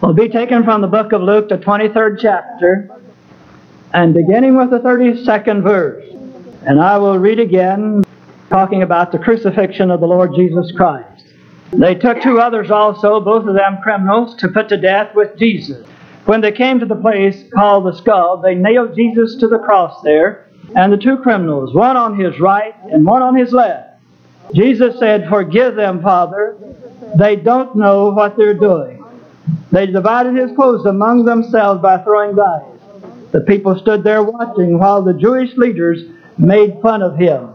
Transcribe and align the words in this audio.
will 0.00 0.14
be 0.14 0.28
taken 0.28 0.64
from 0.64 0.80
the 0.80 0.86
book 0.86 1.12
of 1.12 1.22
Luke, 1.22 1.48
the 1.48 1.58
23rd 1.58 2.18
chapter, 2.20 2.88
and 3.92 4.14
beginning 4.14 4.56
with 4.56 4.70
the 4.70 4.78
32nd 4.78 5.62
verse. 5.62 6.04
And 6.66 6.80
I 6.80 6.98
will 6.98 7.18
read 7.18 7.40
again, 7.40 8.04
talking 8.48 8.82
about 8.82 9.12
the 9.12 9.18
crucifixion 9.18 9.90
of 9.90 10.00
the 10.00 10.06
Lord 10.06 10.34
Jesus 10.36 10.72
Christ. 10.72 11.26
They 11.72 11.94
took 11.94 12.22
two 12.22 12.40
others 12.40 12.70
also, 12.70 13.20
both 13.20 13.46
of 13.46 13.54
them 13.54 13.78
criminals, 13.82 14.34
to 14.36 14.48
put 14.48 14.68
to 14.68 14.76
death 14.76 15.14
with 15.14 15.36
Jesus. 15.36 15.86
When 16.24 16.40
they 16.40 16.52
came 16.52 16.78
to 16.78 16.86
the 16.86 16.94
place 16.94 17.44
called 17.54 17.86
the 17.86 17.96
skull, 17.96 18.40
they 18.40 18.54
nailed 18.54 18.94
Jesus 18.94 19.36
to 19.36 19.48
the 19.48 19.58
cross 19.58 20.00
there, 20.02 20.48
and 20.76 20.92
the 20.92 20.96
two 20.96 21.18
criminals, 21.18 21.74
one 21.74 21.96
on 21.96 22.18
his 22.18 22.38
right 22.38 22.74
and 22.90 23.04
one 23.04 23.22
on 23.22 23.34
his 23.34 23.52
left. 23.52 24.00
Jesus 24.54 24.98
said, 24.98 25.28
Forgive 25.28 25.74
them, 25.74 26.02
Father. 26.02 26.56
They 27.16 27.36
don't 27.36 27.76
know 27.76 28.10
what 28.10 28.36
they're 28.36 28.54
doing. 28.54 28.97
They 29.70 29.86
divided 29.86 30.36
his 30.36 30.54
clothes 30.56 30.86
among 30.86 31.24
themselves 31.24 31.82
by 31.82 31.98
throwing 31.98 32.36
dice. 32.36 32.78
The 33.32 33.40
people 33.42 33.78
stood 33.78 34.04
there 34.04 34.22
watching 34.22 34.78
while 34.78 35.02
the 35.02 35.14
Jewish 35.14 35.56
leaders 35.56 36.04
made 36.38 36.80
fun 36.80 37.02
of 37.02 37.16
him. 37.16 37.50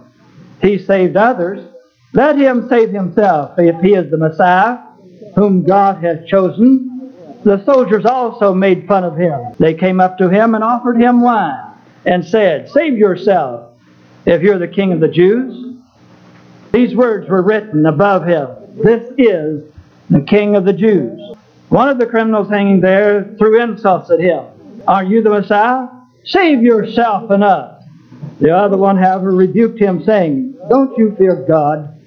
He 0.62 0.78
saved 0.78 1.18
others. 1.18 1.68
Let 2.14 2.38
him 2.38 2.70
save 2.70 2.92
himself 2.92 3.58
if 3.58 3.82
he 3.82 3.96
is 3.96 4.12
the 4.12 4.18
Messiah, 4.18 4.78
whom 5.36 5.64
God 5.64 6.04
has 6.04 6.28
chosen. 6.28 6.90
The 7.44 7.64
soldiers 7.66 8.06
also 8.06 8.54
made 8.54 8.88
fun 8.88 9.04
of 9.04 9.18
him. 9.18 9.56
They 9.58 9.74
came 9.74 10.00
up 10.00 10.18
to 10.20 10.30
him 10.30 10.56
and 10.56 10.64
offered 10.64 10.98
him 10.98 11.22
wine 11.22 11.74
and 12.06 12.24
said, 12.24 12.70
Save 12.70 12.98
yourself 12.98 13.72
if 14.26 14.42
you're 14.42 14.60
the 14.60 14.68
king 14.68 14.94
of 14.94 15.00
the 15.00 15.08
Jews. 15.08 15.76
These 16.72 16.96
words 16.96 17.28
were 17.30 17.42
written 17.42 17.86
above 17.86 18.26
him 18.26 18.50
This 18.84 19.12
is 19.18 19.64
the 20.10 20.22
king 20.22 20.56
of 20.56 20.66
the 20.66 20.74
Jews. 20.74 21.20
One 21.74 21.90
of 21.90 21.98
the 21.98 22.06
criminals 22.06 22.52
hanging 22.52 22.82
there 22.82 23.34
threw 23.40 23.60
insults 23.60 24.12
at 24.12 24.20
him. 24.20 24.46
Are 24.88 25.04
you 25.04 25.24
the 25.24 25.32
Messiah? 25.32 25.88
Save 26.24 26.62
yourself 26.62 27.32
and 27.32 27.44
us. 27.44 27.84
The 28.40 28.56
other 28.56 28.78
one, 28.78 28.96
however, 28.96 29.32
rebuked 29.32 29.80
him, 29.80 30.04
saying, 30.04 30.56
Don't 30.70 30.96
you 31.00 31.16
fear 31.18 31.44
God. 31.48 32.00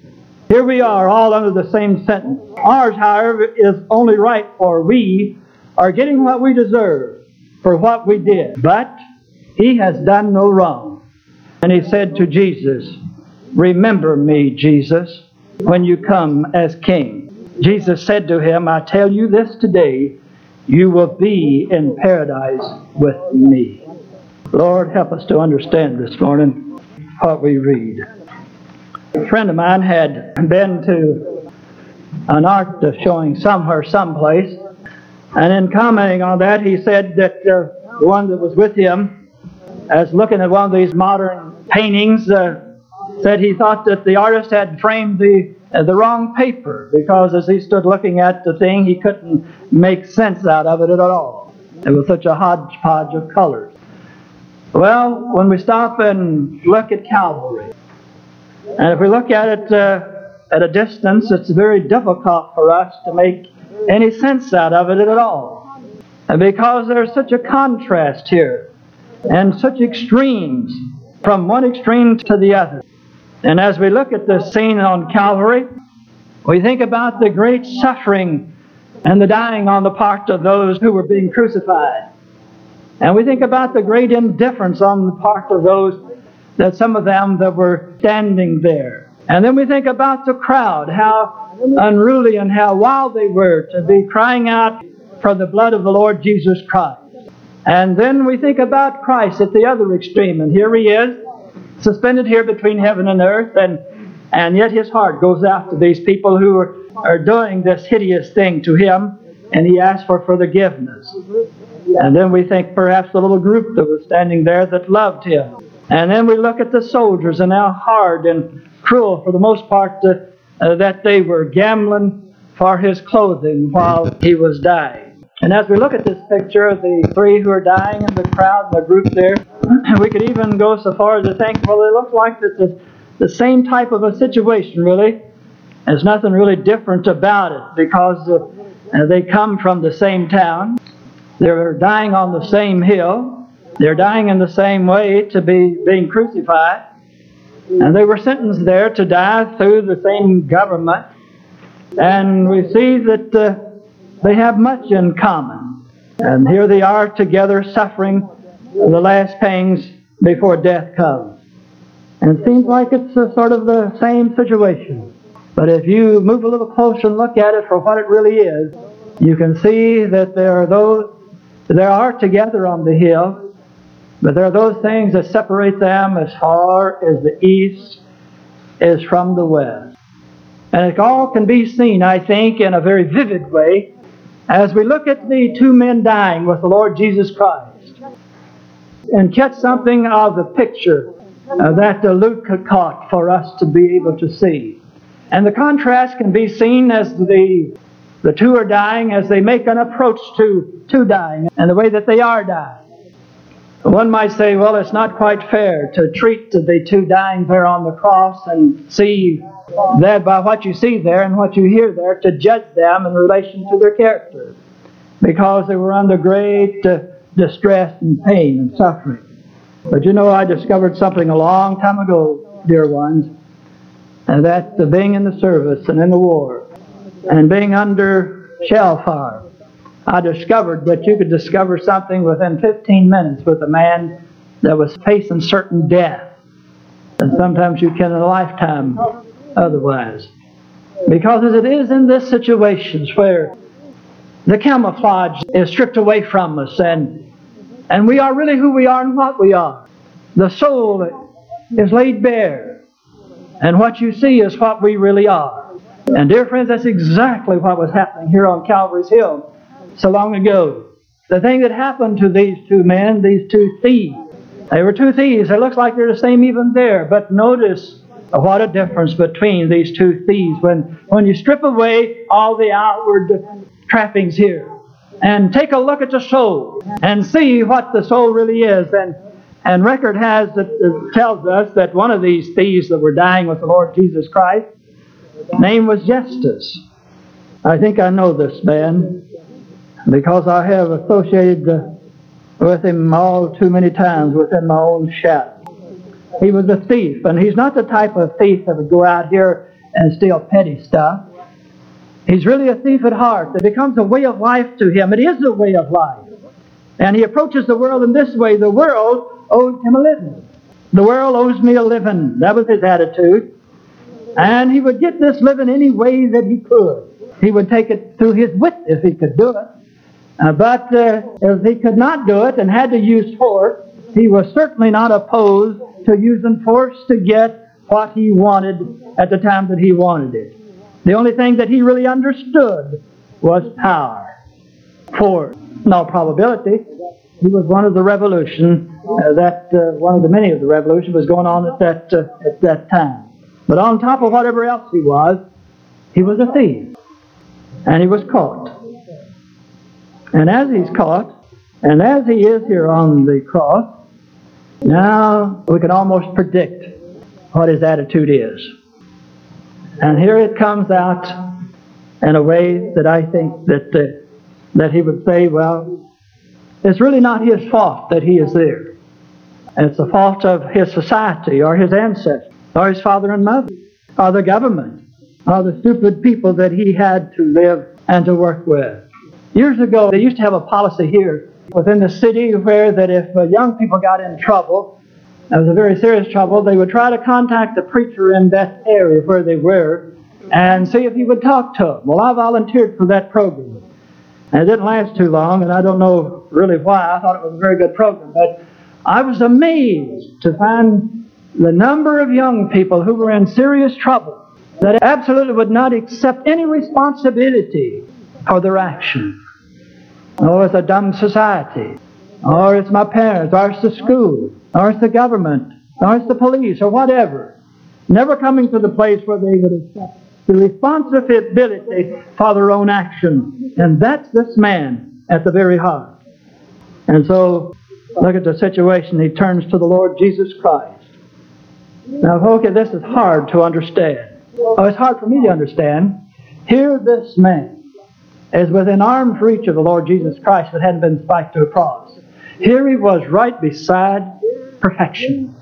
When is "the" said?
1.51-1.69, 37.99-38.07, 44.05-44.15, 45.19-45.55, 45.71-45.93, 48.43-48.57, 72.37-72.53, 74.25-74.41, 77.19-77.29, 79.21-79.27, 79.83-79.91, 83.73-83.81, 85.05-85.11, 90.25-90.33, 95.35-95.45, 95.83-95.91, 99.51-99.65, 113.13-113.21, 116.71-116.81, 119.31-119.39, 126.81-127.11, 128.15-128.23, 128.73-128.81, 132.57-132.79, 133.19-133.29, 139.81-139.93, 142.33-142.45, 144.39-144.47, 149.83-150.01, 158.73-159.01, 163.65-163.97, 172.85-172.93, 177.23-177.45, 179.35-179.43, 185.27-185.55, 186.61-186.67, 190.35-190.43, 195.45-195.51, 197.17-197.77, 198.23-198.33, 201.69-201.75, 206.51-206.85, 207.85-207.91, 224.77-224.85, 225.23-225.39, 226.09-226.19, 244.45-244.57, 250.35-250.49, 261.29-261.41, 266.11-266.19, 272.57-272.71, 276.11-276.19, 277.93-278.03, 283.59-283.65, 297.73-297.83, 307.67-307.77, 308.57-308.69, 310.91-311.03, 329.29-329.37, 331.07-331.13, 337.93-338.03, 340.21-340.27, 340.59-340.65, 353.23-353.39, 369.97-370.07, 374.31-374.43, 375.63-375.79, 381.99-382.09, 387.75-387.81, 401.55-401.71, 413.81-413.95, 414.99-415.09, 416.27-416.35, 418.79-418.89, 420.47-420.53, 425.43-425.51, 428.43-428.57, 429.77-429.85, 439.75-439.81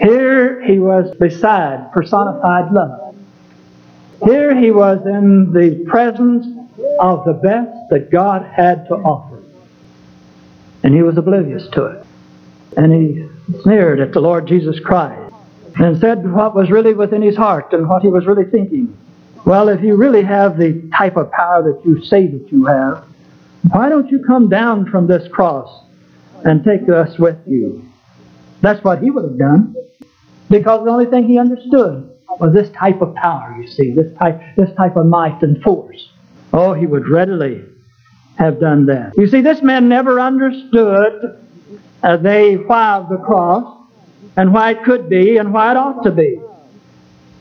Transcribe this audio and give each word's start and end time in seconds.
Here 0.00 0.62
he 0.62 0.78
was 0.78 1.14
beside 1.16 1.90
personified 1.92 2.72
love. 2.72 3.16
Here 4.24 4.58
he 4.58 4.70
was 4.70 5.04
in 5.06 5.52
the 5.52 5.84
presence 5.88 6.46
of 7.00 7.24
the 7.24 7.32
best 7.32 7.70
that 7.90 8.10
God 8.10 8.44
had 8.44 8.86
to 8.88 8.94
offer. 8.94 9.42
And 10.82 10.94
he 10.94 11.02
was 11.02 11.16
oblivious 11.16 11.68
to 11.72 11.86
it. 11.86 12.06
And 12.76 12.92
he 12.92 13.28
sneered 13.62 14.00
at 14.00 14.12
the 14.12 14.20
Lord 14.20 14.46
Jesus 14.46 14.78
Christ 14.80 15.32
and 15.76 15.98
said 16.00 16.30
what 16.30 16.54
was 16.54 16.70
really 16.70 16.94
within 16.94 17.22
his 17.22 17.36
heart 17.36 17.72
and 17.72 17.88
what 17.88 18.02
he 18.02 18.08
was 18.08 18.26
really 18.26 18.44
thinking. 18.44 18.96
Well, 19.44 19.68
if 19.68 19.82
you 19.82 19.96
really 19.96 20.22
have 20.22 20.58
the 20.58 20.88
type 20.96 21.16
of 21.16 21.30
power 21.30 21.62
that 21.72 21.84
you 21.84 22.04
say 22.04 22.26
that 22.26 22.52
you 22.52 22.66
have, 22.66 23.04
why 23.70 23.88
don't 23.88 24.10
you 24.10 24.24
come 24.24 24.48
down 24.48 24.90
from 24.90 25.06
this 25.06 25.26
cross 25.32 25.84
and 26.44 26.64
take 26.64 26.88
us 26.88 27.18
with 27.18 27.38
you? 27.46 27.87
That's 28.60 28.82
what 28.84 29.02
he 29.02 29.10
would 29.10 29.24
have 29.24 29.38
done. 29.38 29.74
Because 30.50 30.84
the 30.84 30.90
only 30.90 31.06
thing 31.06 31.28
he 31.28 31.38
understood 31.38 32.10
was 32.40 32.52
this 32.52 32.70
type 32.70 33.02
of 33.02 33.14
power, 33.14 33.56
you 33.60 33.68
see, 33.68 33.92
this 33.92 34.12
type, 34.18 34.40
this 34.56 34.70
type 34.76 34.96
of 34.96 35.06
might 35.06 35.42
and 35.42 35.62
force. 35.62 36.08
Oh, 36.52 36.72
he 36.72 36.86
would 36.86 37.08
readily 37.08 37.62
have 38.38 38.60
done 38.60 38.86
that. 38.86 39.12
You 39.16 39.26
see, 39.26 39.40
this 39.40 39.62
man 39.62 39.88
never 39.88 40.20
understood 40.20 41.44
uh, 42.02 42.16
the 42.16 42.62
why 42.66 42.94
of 42.94 43.08
the 43.08 43.16
cross 43.18 43.76
and 44.36 44.54
why 44.54 44.70
it 44.70 44.84
could 44.84 45.08
be 45.08 45.36
and 45.36 45.52
why 45.52 45.72
it 45.72 45.76
ought 45.76 46.02
to 46.04 46.12
be. 46.12 46.40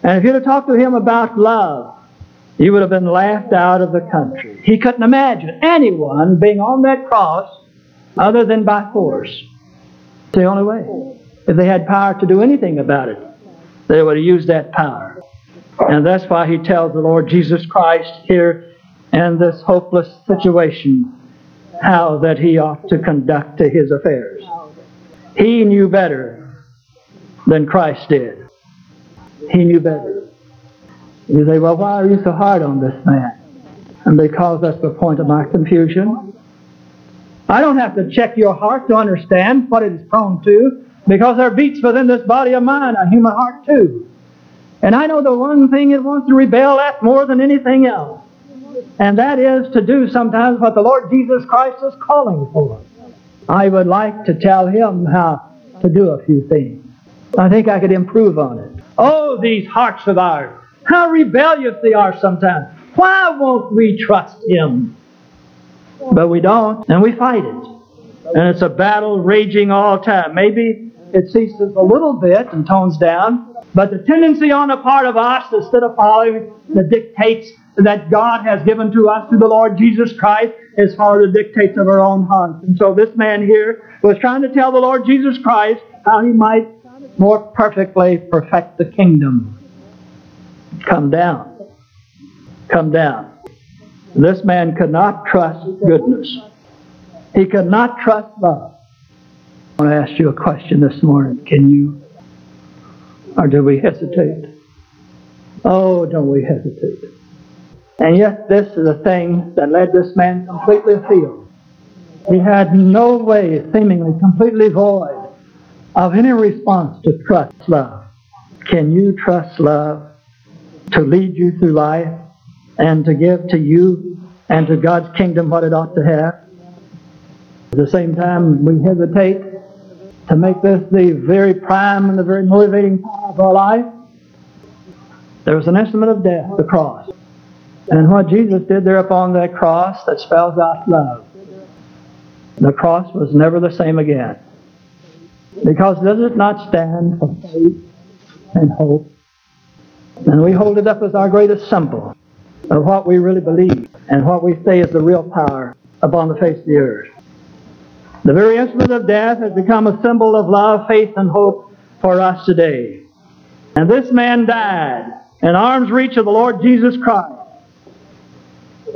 And 0.03 0.17
if 0.17 0.23
you'd 0.23 0.35
have 0.35 0.43
talked 0.43 0.67
to 0.67 0.73
him 0.73 0.95
about 0.95 1.37
love, 1.37 1.95
he 2.57 2.69
would 2.69 2.81
have 2.81 2.89
been 2.89 3.05
laughed 3.05 3.53
out 3.53 3.81
of 3.81 3.91
the 3.91 4.01
country. 4.11 4.59
He 4.63 4.79
couldn't 4.79 5.03
imagine 5.03 5.59
anyone 5.61 6.39
being 6.39 6.59
on 6.59 6.81
that 6.81 7.07
cross 7.07 7.49
other 8.17 8.45
than 8.45 8.63
by 8.63 8.89
force. 8.91 9.43
The 10.37 10.43
only 10.43 10.61
way. 10.61 11.17
If 11.47 11.57
they 11.57 11.65
had 11.65 11.87
power 11.87 12.13
to 12.19 12.27
do 12.27 12.43
anything 12.43 12.77
about 12.77 13.09
it, 13.09 13.17
they 13.87 14.03
would 14.03 14.17
have 14.17 14.23
used 14.23 14.47
that 14.49 14.71
power. 14.71 15.19
And 15.79 16.05
that's 16.05 16.25
why 16.25 16.45
he 16.45 16.59
tells 16.59 16.93
the 16.93 16.99
Lord 16.99 17.27
Jesus 17.27 17.65
Christ 17.65 18.11
here 18.25 18.75
in 19.11 19.39
this 19.39 19.59
hopeless 19.63 20.07
situation 20.27 21.11
how 21.81 22.19
that 22.19 22.37
he 22.37 22.59
ought 22.59 22.87
to 22.89 22.99
conduct 22.99 23.57
his 23.57 23.89
affairs. 23.89 24.43
He 25.35 25.63
knew 25.63 25.89
better 25.89 26.63
than 27.47 27.65
Christ 27.65 28.07
did. 28.07 28.47
He 29.49 29.63
knew 29.63 29.79
better. 29.79 30.29
You 31.27 31.47
say, 31.47 31.57
well, 31.57 31.77
why 31.77 31.93
are 31.93 32.07
you 32.07 32.21
so 32.23 32.31
hard 32.31 32.61
on 32.61 32.79
this 32.79 33.03
man? 33.07 33.41
And 34.05 34.15
because 34.15 34.61
that's 34.61 34.81
the 34.81 34.91
point 34.91 35.19
of 35.19 35.25
my 35.25 35.45
confusion. 35.45 36.35
I 37.49 37.61
don't 37.61 37.77
have 37.77 37.95
to 37.95 38.09
check 38.11 38.35
your 38.35 38.53
heart 38.53 38.87
to 38.89 38.95
understand 38.95 39.69
what 39.69 39.83
it 39.83 39.93
is 39.93 40.07
prone 40.09 40.43
to, 40.43 40.85
because 41.07 41.37
there 41.37 41.51
beats 41.51 41.81
within 41.81 42.07
this 42.07 42.25
body 42.27 42.53
of 42.53 42.63
mine 42.63 42.95
a 42.95 43.09
human 43.09 43.31
heart 43.31 43.65
too. 43.65 44.09
And 44.81 44.93
I 44.93 45.07
know 45.07 45.23
the 45.23 45.33
one 45.33 45.69
thing 45.69 45.91
it 45.91 46.03
wants 46.03 46.27
to 46.27 46.35
rebel 46.35 46.79
at 46.79 47.01
more 47.01 47.25
than 47.25 47.39
anything 47.39 47.85
else. 47.85 48.21
And 48.99 49.17
that 49.17 49.39
is 49.39 49.71
to 49.73 49.81
do 49.81 50.09
sometimes 50.09 50.59
what 50.59 50.75
the 50.75 50.81
Lord 50.81 51.09
Jesus 51.09 51.45
Christ 51.45 51.77
is 51.83 51.93
calling 52.01 52.49
for. 52.51 52.81
I 53.47 53.69
would 53.69 53.87
like 53.87 54.25
to 54.25 54.33
tell 54.33 54.67
him 54.67 55.05
how 55.05 55.41
to 55.81 55.89
do 55.89 56.09
a 56.09 56.23
few 56.25 56.45
things. 56.47 56.85
I 57.37 57.47
think 57.47 57.67
I 57.67 57.79
could 57.79 57.91
improve 57.91 58.37
on 58.37 58.59
it. 58.59 58.83
Oh, 58.97 59.39
these 59.39 59.67
hearts 59.67 60.05
of 60.07 60.17
ours. 60.17 60.53
How 60.83 61.09
rebellious 61.09 61.75
they 61.81 61.93
are 61.93 62.19
sometimes. 62.19 62.67
Why 62.95 63.29
won't 63.29 63.73
we 63.73 63.97
trust 63.97 64.37
him? 64.49 64.96
But 66.11 66.27
we 66.27 66.39
don't, 66.39 66.87
and 66.89 67.01
we 67.01 67.11
fight 67.13 67.43
it. 67.43 68.35
And 68.35 68.49
it's 68.49 68.61
a 68.61 68.69
battle 68.69 69.19
raging 69.19 69.71
all 69.71 69.99
time. 69.99 70.35
Maybe 70.35 70.91
it 71.13 71.31
ceases 71.31 71.75
a 71.75 71.81
little 71.81 72.13
bit 72.13 72.51
and 72.51 72.65
tones 72.65 72.97
down, 72.97 73.55
but 73.73 73.91
the 73.91 73.99
tendency 73.99 74.51
on 74.51 74.67
the 74.69 74.77
part 74.77 75.05
of 75.05 75.17
us, 75.17 75.51
instead 75.53 75.83
of 75.83 75.95
following 75.95 76.53
the 76.73 76.83
dictates 76.83 77.49
that 77.77 78.09
God 78.09 78.43
has 78.43 78.63
given 78.63 78.91
to 78.91 79.09
us 79.09 79.29
through 79.29 79.39
the 79.39 79.47
Lord 79.47 79.77
Jesus 79.77 80.11
Christ, 80.17 80.53
is 80.77 80.95
follow 80.95 81.25
the 81.25 81.31
dictates 81.31 81.77
of 81.77 81.87
our 81.87 81.99
own 81.99 82.25
hearts. 82.25 82.63
And 82.63 82.77
so 82.77 82.93
this 82.93 83.15
man 83.15 83.45
here 83.45 83.99
was 84.03 84.17
trying 84.19 84.41
to 84.41 84.53
tell 84.53 84.71
the 84.71 84.79
Lord 84.79 85.05
Jesus 85.05 85.37
Christ 85.37 85.81
how 86.05 86.23
he 86.23 86.31
might 86.31 86.67
more 87.19 87.39
perfectly 87.39 88.17
perfect 88.17 88.77
the 88.77 88.85
kingdom. 88.85 89.57
Come 90.83 91.09
down. 91.09 91.69
Come 92.67 92.91
down. 92.91 93.36
This 94.17 94.43
man 94.43 94.75
could 94.75 94.91
not 94.91 95.27
trust 95.27 95.63
goodness. 95.85 96.39
He 97.35 97.45
could 97.45 97.67
not 97.67 97.99
trust 97.99 98.29
love. 98.41 98.73
I 99.77 99.83
want 99.83 99.91
to 99.91 100.11
ask 100.11 100.19
you 100.19 100.29
a 100.29 100.33
question 100.33 100.79
this 100.79 101.03
morning. 101.03 101.45
Can 101.45 101.69
you? 101.69 102.01
Or 103.37 103.47
do 103.47 103.63
we 103.63 103.77
hesitate? 103.79 104.55
Oh, 105.63 106.07
don't 106.07 106.31
we 106.31 106.43
hesitate? 106.43 107.11
And 107.99 108.17
yet, 108.17 108.49
this 108.49 108.67
is 108.69 108.85
the 108.85 108.99
thing 109.03 109.53
that 109.55 109.69
led 109.69 109.93
this 109.93 110.15
man 110.15 110.47
completely 110.47 110.95
afield. 110.95 111.47
He 112.27 112.39
had 112.39 112.73
no 112.73 113.17
way, 113.17 113.63
seemingly 113.71 114.19
completely 114.19 114.69
void, 114.69 115.29
of 115.95 116.15
any 116.15 116.31
response 116.31 117.03
to 117.03 117.19
trust 117.27 117.55
love. 117.67 118.03
Can 118.65 118.91
you 118.91 119.15
trust 119.15 119.59
love 119.59 120.09
to 120.93 121.01
lead 121.01 121.35
you 121.35 121.57
through 121.59 121.73
life 121.73 122.11
and 122.77 123.05
to 123.05 123.13
give 123.13 123.47
to 123.49 123.57
you 123.57 124.19
and 124.49 124.67
to 124.67 124.77
God's 124.77 125.15
kingdom 125.17 125.49
what 125.49 125.63
it 125.63 125.73
ought 125.73 125.95
to 125.95 126.03
have? 126.03 126.35
At 127.71 127.77
the 127.77 127.87
same 127.87 128.15
time, 128.15 128.63
we 128.63 128.81
hesitate 128.83 129.41
to 130.29 130.35
make 130.35 130.61
this 130.61 130.81
the 130.91 131.11
very 131.11 131.53
prime 131.53 132.09
and 132.09 132.17
the 132.17 132.23
very 132.23 132.45
motivating 132.45 132.99
part 132.99 133.35
of 133.35 133.39
our 133.39 133.53
life. 133.53 133.85
There 135.45 135.55
was 135.55 135.67
an 135.67 135.77
instrument 135.77 136.11
of 136.11 136.23
death, 136.23 136.49
the 136.57 136.63
cross. 136.63 137.09
And 137.89 138.11
what 138.11 138.27
Jesus 138.27 138.61
did 138.63 138.83
there 138.83 138.97
upon 138.97 139.33
that 139.33 139.53
cross 139.53 140.03
that 140.05 140.19
spells 140.19 140.57
out 140.59 140.87
love. 140.89 141.25
The 142.57 142.73
cross 142.73 143.13
was 143.13 143.33
never 143.33 143.59
the 143.59 143.71
same 143.71 143.99
again. 143.99 144.37
Because 145.63 146.03
does 146.03 146.19
it 146.19 146.35
not 146.35 146.67
stand 146.69 147.19
for 147.19 147.35
faith 147.41 147.77
and 148.55 148.71
hope? 148.71 149.09
And 150.25 150.43
we 150.43 150.51
hold 150.51 150.77
it 150.77 150.87
up 150.87 151.01
as 151.01 151.15
our 151.15 151.29
greatest 151.29 151.69
symbol 151.69 152.15
of 152.69 152.83
what 152.83 153.07
we 153.07 153.17
really 153.17 153.41
believe 153.41 153.89
and 154.09 154.25
what 154.25 154.43
we 154.43 154.55
say 154.63 154.79
is 154.79 154.91
the 154.91 155.01
real 155.01 155.23
power 155.23 155.75
upon 156.01 156.27
the 156.27 156.35
face 156.35 156.59
of 156.59 156.65
the 156.65 156.77
earth. 156.77 157.09
The 158.23 158.33
very 158.33 158.57
instrument 158.57 158.91
of 158.91 159.07
death 159.07 159.39
has 159.39 159.53
become 159.53 159.87
a 159.87 160.01
symbol 160.01 160.35
of 160.35 160.49
love, 160.49 160.87
faith, 160.87 161.13
and 161.15 161.29
hope 161.29 161.73
for 162.01 162.19
us 162.19 162.45
today. 162.45 163.03
And 163.75 163.89
this 163.89 164.11
man 164.11 164.45
died 164.45 165.13
in 165.41 165.55
arm's 165.55 165.91
reach 165.91 166.17
of 166.17 166.25
the 166.25 166.31
Lord 166.31 166.61
Jesus 166.61 166.97
Christ, 167.01 167.33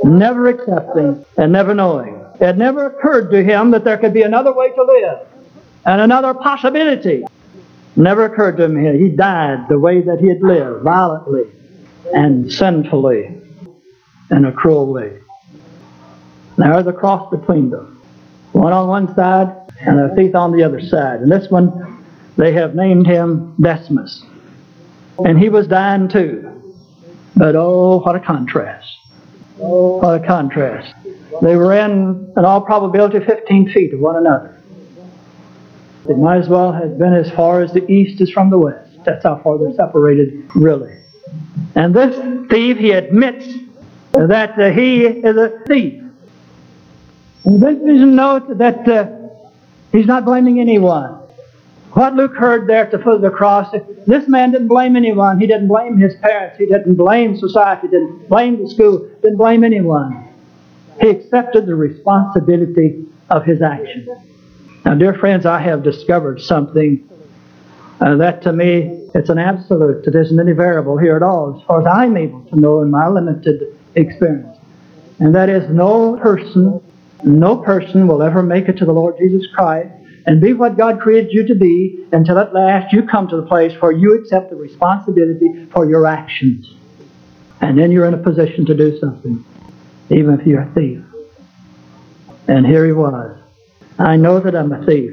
never 0.04 0.48
accepting 0.48 1.24
and 1.38 1.52
never 1.52 1.74
knowing. 1.74 2.22
It 2.40 2.58
never 2.58 2.86
occurred 2.86 3.30
to 3.30 3.42
him 3.42 3.70
that 3.70 3.84
there 3.84 3.96
could 3.96 4.12
be 4.12 4.22
another 4.22 4.52
way 4.52 4.70
to 4.70 4.82
live 4.82 5.26
and 5.86 6.00
another 6.00 6.34
possibility. 6.34 7.24
Never 7.94 8.24
occurred 8.24 8.56
to 8.56 8.64
him. 8.64 8.98
He 8.98 9.10
died 9.10 9.68
the 9.68 9.78
way 9.78 10.00
that 10.00 10.18
he 10.18 10.28
had 10.28 10.42
lived, 10.42 10.82
violently 10.82 11.44
and 12.12 12.52
sinfully 12.52 13.41
in 14.30 14.44
a 14.44 14.52
cruel 14.52 14.92
way. 14.92 15.18
Now 16.58 16.74
there's 16.74 16.86
a 16.86 16.98
cross 16.98 17.30
between 17.30 17.70
them. 17.70 18.00
One 18.52 18.72
on 18.72 18.88
one 18.88 19.14
side 19.14 19.56
and 19.80 19.98
a 19.98 20.14
thief 20.14 20.34
on 20.34 20.52
the 20.52 20.62
other 20.62 20.80
side. 20.80 21.20
And 21.20 21.32
this 21.32 21.50
one, 21.50 22.04
they 22.36 22.52
have 22.52 22.74
named 22.74 23.06
him 23.06 23.54
Dismas. 23.60 24.24
And 25.18 25.38
he 25.38 25.48
was 25.48 25.66
dying 25.66 26.08
too. 26.08 26.48
But 27.36 27.56
oh, 27.56 28.00
what 28.00 28.14
a 28.14 28.20
contrast. 28.20 28.88
What 29.56 30.22
a 30.22 30.26
contrast. 30.26 30.94
They 31.40 31.56
were 31.56 31.72
in, 31.72 32.32
in 32.36 32.44
all 32.44 32.60
probability, 32.60 33.24
15 33.24 33.72
feet 33.72 33.94
of 33.94 34.00
one 34.00 34.16
another. 34.16 34.60
It 36.08 36.18
might 36.18 36.38
as 36.38 36.48
well 36.48 36.72
have 36.72 36.98
been 36.98 37.14
as 37.14 37.30
far 37.30 37.62
as 37.62 37.72
the 37.72 37.88
east 37.90 38.20
is 38.20 38.30
from 38.30 38.50
the 38.50 38.58
west. 38.58 38.90
That's 39.04 39.24
how 39.24 39.40
far 39.42 39.58
they're 39.58 39.74
separated, 39.74 40.50
really. 40.54 40.96
And 41.74 41.94
this 41.94 42.16
thief, 42.50 42.76
he 42.76 42.90
admits 42.90 43.46
that 44.12 44.58
uh, 44.58 44.70
he 44.70 45.04
is 45.04 45.36
a 45.36 45.60
thief. 45.66 46.02
And 47.44 47.60
Vincent 47.60 48.12
note 48.12 48.58
that 48.58 48.88
uh, 48.88 49.10
he's 49.90 50.06
not 50.06 50.24
blaming 50.24 50.60
anyone. 50.60 51.18
What 51.92 52.14
Luke 52.14 52.34
heard 52.34 52.68
there 52.68 52.84
at 52.84 52.90
the 52.90 52.98
foot 52.98 53.16
of 53.16 53.20
the 53.20 53.30
cross, 53.30 53.74
this 54.06 54.26
man 54.26 54.52
didn't 54.52 54.68
blame 54.68 54.96
anyone. 54.96 55.38
He 55.38 55.46
didn't 55.46 55.68
blame 55.68 55.98
his 55.98 56.14
parents. 56.16 56.56
He 56.56 56.66
didn't 56.66 56.94
blame 56.94 57.36
society. 57.36 57.88
Didn't 57.88 58.28
blame 58.28 58.62
the 58.62 58.70
school. 58.70 59.10
Didn't 59.20 59.36
blame 59.36 59.62
anyone. 59.62 60.28
He 61.00 61.08
accepted 61.08 61.66
the 61.66 61.74
responsibility 61.74 63.04
of 63.28 63.44
his 63.44 63.60
actions. 63.60 64.08
Now, 64.84 64.94
dear 64.94 65.14
friends, 65.14 65.44
I 65.44 65.60
have 65.60 65.82
discovered 65.82 66.40
something 66.40 67.08
uh, 68.00 68.16
that 68.16 68.42
to 68.42 68.52
me, 68.52 69.08
it's 69.14 69.28
an 69.28 69.38
absolute. 69.38 70.06
It 70.06 70.14
isn't 70.14 70.40
any 70.40 70.52
variable 70.52 70.96
here 70.96 71.14
at 71.14 71.22
all, 71.22 71.56
as 71.56 71.66
far 71.66 71.80
as 71.80 71.86
I'm 71.86 72.16
able 72.16 72.42
to 72.46 72.56
know 72.56 72.80
in 72.80 72.90
my 72.90 73.06
limited 73.06 73.78
experience. 73.94 74.58
And 75.18 75.34
that 75.34 75.48
is 75.48 75.70
no 75.70 76.16
person, 76.16 76.80
no 77.22 77.56
person 77.56 78.06
will 78.06 78.22
ever 78.22 78.42
make 78.42 78.68
it 78.68 78.76
to 78.78 78.84
the 78.84 78.92
Lord 78.92 79.16
Jesus 79.18 79.46
Christ 79.54 79.90
and 80.26 80.40
be 80.40 80.52
what 80.52 80.76
God 80.76 81.00
created 81.00 81.32
you 81.32 81.46
to 81.48 81.54
be 81.54 82.06
until 82.12 82.38
at 82.38 82.54
last 82.54 82.92
you 82.92 83.06
come 83.06 83.28
to 83.28 83.36
the 83.36 83.46
place 83.46 83.72
where 83.80 83.92
you 83.92 84.18
accept 84.20 84.50
the 84.50 84.56
responsibility 84.56 85.66
for 85.72 85.88
your 85.88 86.06
actions. 86.06 86.74
And 87.60 87.78
then 87.78 87.90
you're 87.92 88.06
in 88.06 88.14
a 88.14 88.18
position 88.18 88.66
to 88.66 88.74
do 88.74 88.98
something, 88.98 89.44
even 90.10 90.38
if 90.38 90.46
you're 90.46 90.62
a 90.62 90.72
thief. 90.74 91.04
And 92.48 92.66
here 92.66 92.84
he 92.84 92.92
was. 92.92 93.38
I 93.98 94.16
know 94.16 94.40
that 94.40 94.54
I'm 94.56 94.72
a 94.72 94.84
thief. 94.84 95.12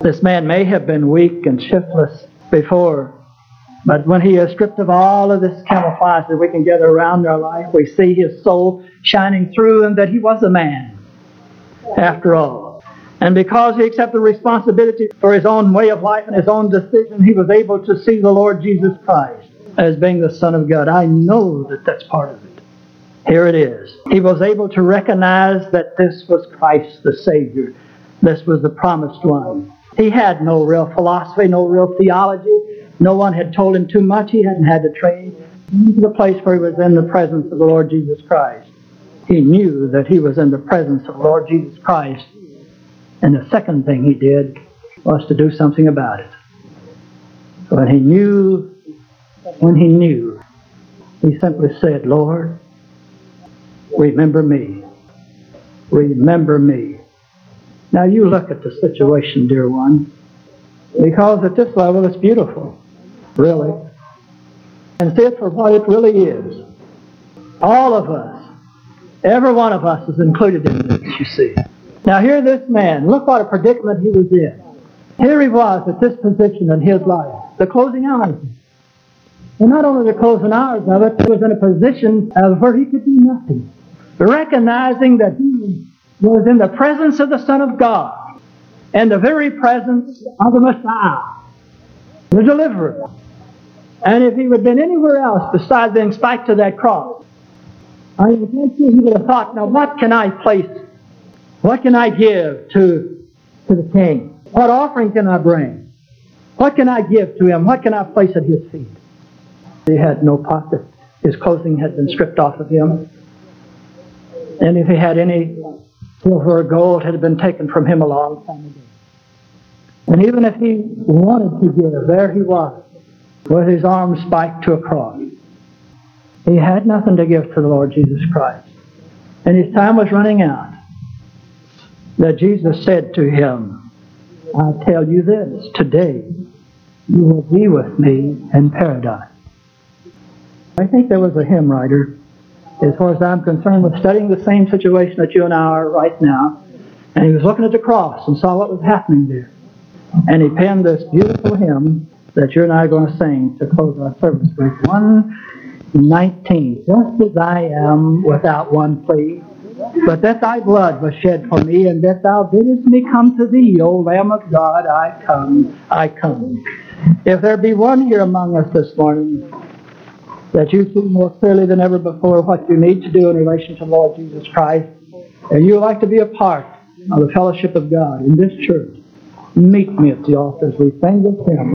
This 0.00 0.22
man 0.22 0.46
may 0.46 0.64
have 0.64 0.86
been 0.86 1.08
weak 1.08 1.46
and 1.46 1.60
shiftless 1.60 2.26
before, 2.50 3.14
but 3.84 4.06
when 4.06 4.20
he 4.20 4.36
is 4.36 4.52
stripped 4.52 4.78
of 4.78 4.90
all 4.90 5.32
of 5.32 5.40
this 5.40 5.62
camouflage 5.66 6.28
that 6.28 6.36
we 6.36 6.48
can 6.48 6.64
gather 6.64 6.86
around 6.86 7.26
our 7.26 7.38
life, 7.38 7.72
we 7.72 7.86
see 7.86 8.14
his 8.14 8.42
soul 8.42 8.84
shining 9.02 9.52
through 9.54 9.86
and 9.86 9.96
that 9.96 10.10
he 10.10 10.18
was 10.18 10.42
a 10.42 10.50
man, 10.50 10.98
after 11.96 12.34
all. 12.34 12.84
And 13.20 13.34
because 13.34 13.76
he 13.76 13.84
accepted 13.84 14.20
responsibility 14.20 15.08
for 15.20 15.34
his 15.34 15.44
own 15.44 15.72
way 15.72 15.90
of 15.90 16.02
life 16.02 16.26
and 16.26 16.34
his 16.34 16.48
own 16.48 16.70
decision, 16.70 17.22
he 17.22 17.34
was 17.34 17.50
able 17.50 17.84
to 17.84 18.02
see 18.02 18.18
the 18.20 18.32
Lord 18.32 18.62
Jesus 18.62 18.96
Christ 19.04 19.48
as 19.76 19.96
being 19.96 20.20
the 20.20 20.34
Son 20.34 20.54
of 20.54 20.68
God. 20.68 20.88
I 20.88 21.06
know 21.06 21.64
that 21.64 21.84
that's 21.84 22.04
part 22.04 22.30
of 22.30 22.44
it. 22.44 22.62
Here 23.26 23.46
it 23.46 23.54
is. 23.54 23.94
He 24.10 24.20
was 24.20 24.40
able 24.40 24.68
to 24.70 24.82
recognize 24.82 25.70
that 25.72 25.96
this 25.96 26.26
was 26.28 26.46
Christ 26.56 27.02
the 27.02 27.12
Savior. 27.12 27.74
This 28.22 28.46
was 28.46 28.62
the 28.62 28.70
promised 28.70 29.24
one. 29.24 29.72
He 29.96 30.08
had 30.08 30.42
no 30.42 30.64
real 30.64 30.90
philosophy, 30.94 31.48
no 31.48 31.66
real 31.66 31.94
theology. 31.98 32.58
No 33.00 33.16
one 33.16 33.32
had 33.32 33.54
told 33.54 33.74
him 33.74 33.88
too 33.88 34.02
much. 34.02 34.30
He 34.30 34.44
hadn't 34.44 34.66
had 34.66 34.82
to 34.82 34.92
train. 34.92 35.34
into 35.72 36.00
the 36.00 36.10
place 36.10 36.40
where 36.44 36.56
he 36.56 36.60
was 36.60 36.78
in 36.78 36.94
the 36.94 37.02
presence 37.02 37.50
of 37.50 37.58
the 37.58 37.64
Lord 37.64 37.90
Jesus 37.90 38.20
Christ. 38.26 38.70
He 39.26 39.40
knew 39.40 39.88
that 39.88 40.06
he 40.06 40.18
was 40.18 40.38
in 40.38 40.50
the 40.50 40.58
presence 40.58 41.08
of 41.08 41.14
the 41.14 41.22
Lord 41.22 41.48
Jesus 41.48 41.78
Christ. 41.82 42.26
And 43.22 43.34
the 43.34 43.48
second 43.50 43.86
thing 43.86 44.04
he 44.04 44.14
did 44.14 44.58
was 45.04 45.26
to 45.28 45.34
do 45.34 45.50
something 45.50 45.88
about 45.88 46.20
it. 46.20 46.30
When 47.68 47.86
he 47.86 47.98
knew, 48.00 48.74
when 49.60 49.76
he 49.76 49.86
knew, 49.86 50.40
he 51.22 51.38
simply 51.38 51.68
said, 51.80 52.06
Lord, 52.06 52.58
remember 53.96 54.42
me. 54.42 54.84
Remember 55.90 56.58
me. 56.58 56.98
Now 57.92 58.04
you 58.04 58.28
look 58.28 58.50
at 58.50 58.62
the 58.62 58.76
situation, 58.80 59.46
dear 59.46 59.68
one, 59.68 60.12
because 61.00 61.44
at 61.44 61.56
this 61.56 61.74
level 61.76 62.04
it's 62.04 62.16
beautiful, 62.16 62.79
really. 63.40 63.72
And 65.00 65.16
see 65.16 65.24
it 65.24 65.38
for 65.38 65.48
what 65.48 65.72
it 65.72 65.88
really 65.88 66.24
is. 66.24 66.66
All 67.62 67.94
of 67.94 68.10
us, 68.10 68.44
every 69.24 69.52
one 69.52 69.72
of 69.72 69.84
us 69.84 70.08
is 70.08 70.20
included 70.20 70.66
in 70.68 70.86
this, 70.86 71.00
you 71.18 71.24
see. 71.24 71.54
Now 72.04 72.20
here 72.20 72.42
this 72.42 72.68
man, 72.68 73.08
look 73.08 73.26
what 73.26 73.40
a 73.40 73.44
predicament 73.44 74.02
he 74.02 74.10
was 74.10 74.30
in. 74.30 74.62
Here 75.18 75.40
he 75.40 75.48
was 75.48 75.88
at 75.88 76.00
this 76.00 76.18
position 76.20 76.70
in 76.70 76.80
his 76.80 77.00
life, 77.02 77.34
the 77.58 77.66
closing 77.66 78.04
hours. 78.06 78.36
And 79.58 79.68
not 79.68 79.84
only 79.84 80.10
the 80.10 80.18
closing 80.18 80.52
hours 80.52 80.82
of 80.88 81.02
it, 81.02 81.20
he 81.20 81.30
was 81.30 81.42
in 81.42 81.52
a 81.52 81.56
position 81.56 82.32
of 82.36 82.60
where 82.60 82.74
he 82.74 82.86
could 82.86 83.04
do 83.04 83.12
nothing. 83.12 83.70
Recognizing 84.18 85.18
that 85.18 85.36
he 85.36 85.86
was 86.20 86.46
in 86.46 86.56
the 86.58 86.68
presence 86.68 87.20
of 87.20 87.28
the 87.28 87.38
Son 87.44 87.60
of 87.60 87.78
God 87.78 88.40
and 88.94 89.10
the 89.10 89.18
very 89.18 89.50
presence 89.50 90.24
of 90.40 90.52
the 90.52 90.60
Messiah, 90.60 91.20
the 92.30 92.42
deliverer. 92.42 93.10
And 94.04 94.24
if 94.24 94.34
he 94.34 94.48
would 94.48 94.58
have 94.58 94.64
been 94.64 94.80
anywhere 94.80 95.18
else 95.18 95.50
besides 95.52 95.94
being 95.94 96.12
spiked 96.12 96.46
to 96.46 96.54
that 96.56 96.78
cross, 96.78 97.24
I 98.18 98.34
think 98.34 98.76
he 98.76 98.90
would 98.90 99.16
have 99.16 99.26
thought, 99.26 99.54
now 99.54 99.66
what 99.66 99.98
can 99.98 100.12
I 100.12 100.30
place? 100.30 100.70
What 101.62 101.82
can 101.82 101.94
I 101.94 102.10
give 102.10 102.70
to, 102.70 103.26
to 103.68 103.74
the 103.74 103.88
king? 103.92 104.40
What 104.52 104.70
offering 104.70 105.12
can 105.12 105.28
I 105.28 105.38
bring? 105.38 105.92
What 106.56 106.76
can 106.76 106.88
I 106.88 107.02
give 107.02 107.38
to 107.38 107.46
him? 107.46 107.64
What 107.64 107.82
can 107.82 107.94
I 107.94 108.04
place 108.04 108.36
at 108.36 108.44
his 108.44 108.70
feet? 108.70 108.88
He 109.86 109.96
had 109.96 110.22
no 110.22 110.36
pocket. 110.38 110.82
His 111.22 111.36
clothing 111.36 111.78
had 111.78 111.96
been 111.96 112.08
stripped 112.08 112.38
off 112.38 112.60
of 112.60 112.68
him. 112.68 113.08
And 114.60 114.76
if 114.76 114.86
he 114.86 114.96
had 114.96 115.18
any 115.18 115.56
silver 116.22 116.58
or 116.58 116.62
gold, 116.64 117.02
it 117.02 117.06
had 117.06 117.20
been 117.20 117.38
taken 117.38 117.68
from 117.68 117.86
him 117.86 118.02
a 118.02 118.06
long 118.06 118.44
time 118.46 118.66
ago. 118.66 118.80
And 120.08 120.26
even 120.26 120.44
if 120.44 120.56
he 120.56 120.82
wanted 120.84 121.60
to 121.64 121.72
give, 121.72 122.06
there 122.06 122.32
he 122.32 122.42
was, 122.42 122.82
with 123.48 123.68
his 123.68 123.84
arms 123.84 124.20
spiked 124.22 124.64
to 124.64 124.72
a 124.74 124.80
cross. 124.80 125.20
He 126.44 126.56
had 126.56 126.86
nothing 126.86 127.16
to 127.16 127.26
give 127.26 127.54
to 127.54 127.60
the 127.60 127.68
Lord 127.68 127.92
Jesus 127.92 128.20
Christ. 128.32 128.66
And 129.44 129.56
his 129.56 129.72
time 129.74 129.96
was 129.96 130.10
running 130.10 130.42
out. 130.42 130.74
That 132.18 132.36
Jesus 132.36 132.84
said 132.84 133.14
to 133.14 133.30
him, 133.30 133.90
I 134.54 134.72
tell 134.84 135.08
you 135.08 135.22
this, 135.22 135.66
today 135.74 136.24
you 137.08 137.24
will 137.24 137.42
be 137.42 137.68
with 137.68 137.98
me 137.98 138.36
in 138.52 138.70
paradise. 138.70 139.30
I 140.76 140.86
think 140.86 141.08
there 141.08 141.20
was 141.20 141.36
a 141.36 141.44
hymn 141.44 141.70
writer, 141.70 142.18
as 142.82 142.96
far 142.96 143.14
as 143.14 143.22
I'm 143.22 143.42
concerned, 143.42 143.82
was 143.82 143.98
studying 144.00 144.28
the 144.28 144.44
same 144.44 144.68
situation 144.68 145.16
that 145.16 145.34
you 145.34 145.44
and 145.44 145.54
I 145.54 145.58
are 145.58 145.88
right 145.88 146.20
now. 146.20 146.62
And 147.14 147.26
he 147.26 147.32
was 147.32 147.42
looking 147.42 147.64
at 147.64 147.72
the 147.72 147.78
cross 147.78 148.26
and 148.28 148.36
saw 148.38 148.56
what 148.56 148.70
was 148.70 148.82
happening 148.82 149.28
there. 149.28 149.50
And 150.28 150.42
he 150.42 150.48
penned 150.50 150.84
this 150.84 151.02
beautiful 151.04 151.54
hymn 151.54 152.09
that 152.34 152.54
you 152.54 152.62
and 152.62 152.72
I 152.72 152.84
are 152.84 152.88
going 152.88 153.06
to 153.10 153.16
sing 153.18 153.56
to 153.58 153.66
close 153.66 153.98
our 154.00 154.14
service 154.20 154.48
with. 154.56 154.72
119. 154.86 156.84
Just 156.86 157.22
as 157.30 157.36
I 157.36 157.62
am 157.62 158.22
without 158.22 158.72
one 158.72 159.04
plea, 159.04 159.42
but 160.06 160.20
that 160.22 160.40
thy 160.40 160.60
blood 160.60 161.02
was 161.02 161.14
shed 161.22 161.48
for 161.48 161.62
me, 161.64 161.86
and 161.88 162.02
that 162.04 162.22
thou 162.22 162.44
biddest 162.44 162.86
me 162.86 163.02
come 163.02 163.36
to 163.36 163.46
thee, 163.46 163.80
O 163.80 163.96
Lamb 163.96 164.30
of 164.30 164.50
God, 164.50 164.86
I 164.86 165.20
come, 165.24 165.78
I 165.90 166.08
come. 166.08 166.62
If 167.24 167.40
there 167.40 167.56
be 167.56 167.74
one 167.74 168.06
here 168.06 168.20
among 168.20 168.56
us 168.56 168.70
this 168.72 168.96
morning 168.96 169.40
that 170.52 170.72
you 170.72 170.84
see 170.92 171.00
more 171.02 171.30
clearly 171.30 171.64
than 171.66 171.80
ever 171.80 171.98
before 171.98 172.42
what 172.42 172.68
you 172.68 172.76
need 172.76 173.02
to 173.02 173.10
do 173.10 173.30
in 173.30 173.36
relation 173.36 173.76
to 173.76 173.84
Lord 173.84 174.16
Jesus 174.16 174.46
Christ, 174.48 174.88
and 175.50 175.64
you 175.64 175.74
would 175.74 175.80
like 175.80 176.00
to 176.00 176.06
be 176.06 176.18
a 176.18 176.26
part 176.26 176.66
of 177.10 177.26
the 177.26 177.32
fellowship 177.32 177.74
of 177.74 177.90
God 177.90 178.20
in 178.22 178.36
this 178.36 178.52
church, 178.66 178.96
meet 179.54 179.90
me 179.92 180.10
at 180.10 180.22
the 180.24 180.36
altar 180.36 180.68
as 180.68 180.78
we 180.78 180.90
sing 181.00 181.22
this 181.22 181.46
hymn. 181.46 181.74